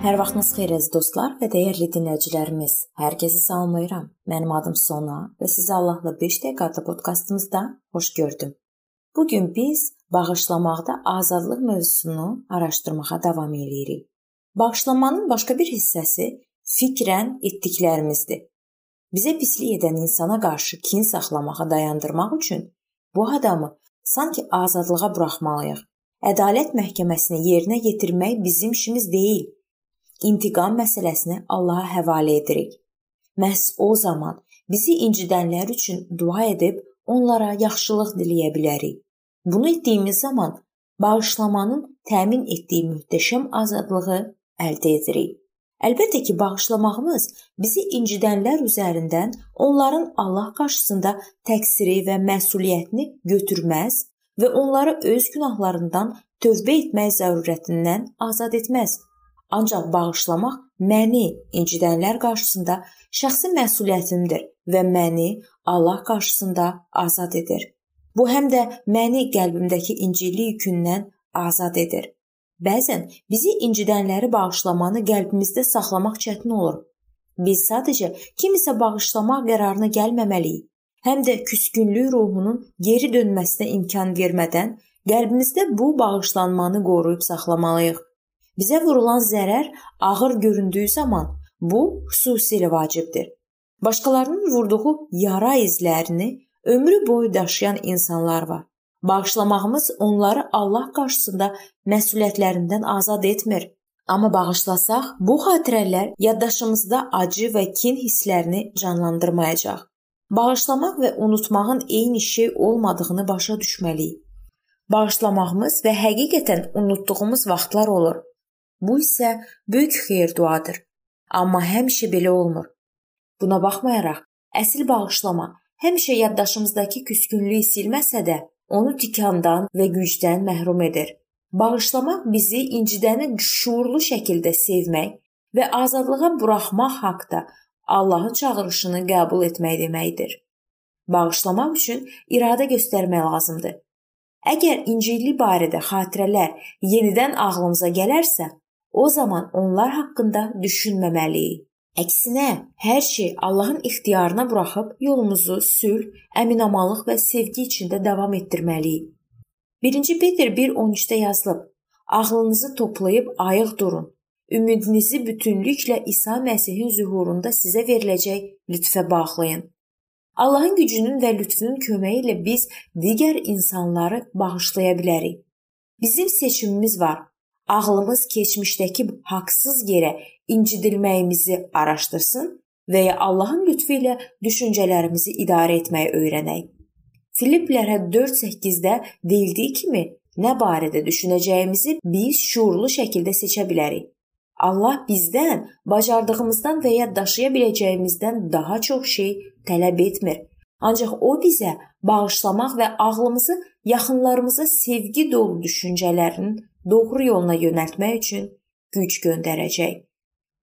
[0.00, 2.74] Vaxtınız xeyir əziz dostlar və dəyərli dinləyicilərimiz.
[2.96, 4.06] Hər kəsi salamlayıram.
[4.32, 7.60] Mənim adım Sona və sizi Allahla 5 dəqiqə adlı podkastımızda
[7.92, 8.54] xoş gördüm.
[9.16, 14.08] Bu gün biz bağışlamaqda azadlıq mövzusunu araşdırmağa davam edirik.
[14.54, 16.30] Bağışlamanın başqa bir hissəsi
[16.78, 18.48] fikrən etdiklərimizdir.
[19.12, 22.72] Bizə pislik edən insana qarşı kin saxlamağa dayandırmaq üçün
[23.14, 25.86] bu adamı sanki azadlığa buraxmalıyıq.
[26.32, 29.48] Ədalət məhkəməsini yerinə yetirmək bizim işimiz deyil
[30.28, 32.72] intiqam məsələsini Allaha həvalə edirik.
[33.40, 39.00] Məhz o zaman bizi incidənlər üçün dua edib onlara yaxşılıq diləyə bilərik.
[39.44, 40.58] Bunu etdiyimiz zaman
[41.00, 44.20] bağışlamanın təmin etdiyi möhtəşəm azadlığı
[44.60, 45.36] əldə edirik.
[45.80, 47.26] Əlbəttə ki, bağışlamağımız
[47.64, 49.30] bizi incidənlər üzərindən
[49.66, 51.14] onların Allah qarşısında
[51.48, 54.02] təqsiri və məsuliyyətini götürməz
[54.40, 56.12] və onları öz günahlarından
[56.44, 58.98] tövbə etmək zərurətindən azad etməz.
[59.50, 60.56] Ancaq bağışlamaq
[60.92, 61.26] məni
[61.60, 62.76] incidənlər qarşısında
[63.20, 65.28] şəxsi məsuliyyətimdir və məni
[65.66, 66.66] Allah qarşısında
[67.04, 67.66] azad edir.
[68.16, 72.10] Bu həm də məni qəlbimdəki incilik yükündən azad edir.
[72.60, 76.82] Bəzən bizi incidənləri bağışlamanı qəlbimizdə saxlamaq çətin olur.
[77.38, 80.66] Biz sadəcə kimisə bağışlamaq qərarına gəlməməliyik.
[81.06, 84.74] Həm də küskünlük ruhunun geri dönməsinə imkan vermədən
[85.08, 88.09] qəlbimizdə bu bağışlanmanı qoruyub saxlamalıyıq.
[88.60, 93.30] Bizə vurulan zərər ağır göründüyü zaman bu xüsusilə vacibdir.
[93.84, 98.62] Başqalarının vurduğu yara izlərini ömrü boyu daşıyan insanlar var.
[99.02, 101.54] Bağışlamağımız onları Allah qarşısında
[101.86, 103.70] məsuliyyətlərindən azad etmir.
[104.08, 109.86] Amma bağışlasaq, bu xatirələr yaddaşımızda acı və kin hisslərini canlandırmayacaq.
[110.30, 114.20] Bağışlamaq və unutmağın eyni şey olmadığını başa düşməliyik.
[114.92, 118.16] Bağışlamağımız və həqiqətən unutduğumuz vaxtlar olur.
[118.80, 120.82] Bu isə böyük xeyir-duadır.
[121.30, 122.66] Amma həmişə belə olmur.
[123.40, 124.24] Buna baxmayaraq,
[124.62, 125.46] əsl bağışlama
[125.84, 128.36] həmişə yaddaşımızdakı küskünlüyü silməsə də,
[128.68, 131.16] onu tikandan və gücdən məhrum edir.
[131.52, 135.16] Bağışlamaq bizi incidəni şuurlu şəkildə sevmək
[135.56, 137.46] və azadlığa buraxmaq haqqında
[137.96, 140.36] Allahın çağırışını qəbul etmək deməkdir.
[141.08, 143.74] Bağışlamaq üçün iradə göstərmək lazımdır.
[144.52, 146.54] Əgər İncillik barədə xatirələr
[146.92, 148.46] yenidən ağlımıza gələrsə,
[148.92, 151.66] o zaman onlar haqqında düşünməməliyik.
[151.98, 152.48] Əksinə,
[152.84, 156.04] hər şey Allahın ixtiyarına buraxıb yolumuzu sülh,
[156.38, 159.10] əminamanlıq və sevgi içində davam etdirməliyik.
[159.82, 161.60] 1-ci Peter 1:13-də yazılıb:
[162.06, 164.14] Ağlınızı toplayıb ayıq durun.
[164.50, 169.62] Ümidinizi bütünlüklə İsa Məsihin zühurunda sizə veriləcək lütfə bağlayın.
[170.36, 175.42] Allahın gücünün və lütfünün köməyi ilə biz digər insanları bağışlaya bilərik.
[176.00, 177.29] Bizim seçimimiz var
[177.76, 180.12] ağlımız keçmişdəki haqsız yerə
[180.54, 182.48] incidilməyimizi araşdırsın
[182.92, 186.64] və ya Allahın lütfu ilə düşüncələrimizi idarə etməyi öyrənək.
[187.38, 188.94] Filiplərə 4:8-də
[189.30, 190.02] deyildiyi kimi
[190.44, 194.08] nə barədə düşünəcəyimizi biz şuurlu şəkildə seçə bilərik.
[194.68, 199.30] Allah bizdən bacardığımızdan və ya daşıya biləcəyimizdən daha çox şey
[199.68, 200.42] tələb etmir.
[200.80, 206.58] Ancaq o bizə bağışlamaq və ağlımızı yaxınlarımıza sevgi dolu düşüncələrin
[206.90, 208.48] doğru yoluna yönəltmək üçün
[208.94, 210.04] güc göndərəcək.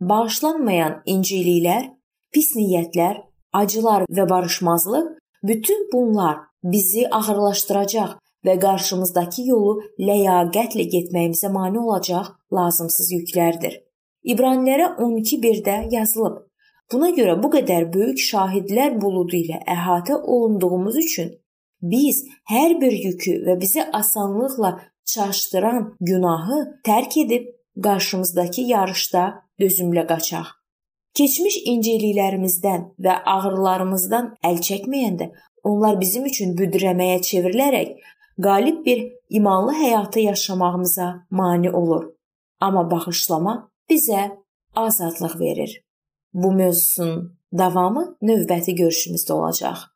[0.00, 1.90] Bağışlanmayan inciliklər,
[2.32, 3.22] pis niyyətlər,
[3.52, 5.12] acılar və barışmazlıq
[5.42, 8.16] bütün bunlar bizi ağırlaşdıracaq
[8.46, 9.78] və qarşımızdakı yolu
[10.08, 13.80] ləyaqətlə getməyimizə mane olacaq lazımsız yüklərdir.
[14.24, 16.36] İbranilərə 12:1-də yazılıb:
[16.92, 21.32] Buna görə bu qədər böyük şahidlər buludu ilə əhatə olunduğumuz üçün
[21.92, 24.70] biz hər bir yükü və bizi asanlıqla
[25.12, 27.48] çaşdıran günahı tərk edib
[27.84, 29.24] qarşımızdakı yarışda
[29.60, 30.48] dözümlə qaçaq.
[31.16, 35.30] Keçmiş incəliklərimizdən və ağrılarımızdan əl çəkməyəndə
[35.64, 37.94] onlar bizim üçün büdrəməyə çevrilərək
[38.42, 39.00] qalib bir
[39.38, 42.04] imanlı həyatı yaşamağımıza mane olur.
[42.60, 44.36] Amma bağışlama bizə
[44.74, 45.80] azadlıq verir.
[46.34, 49.95] Bu mövzusun davamı növbəti görüşümüzdə olacaq.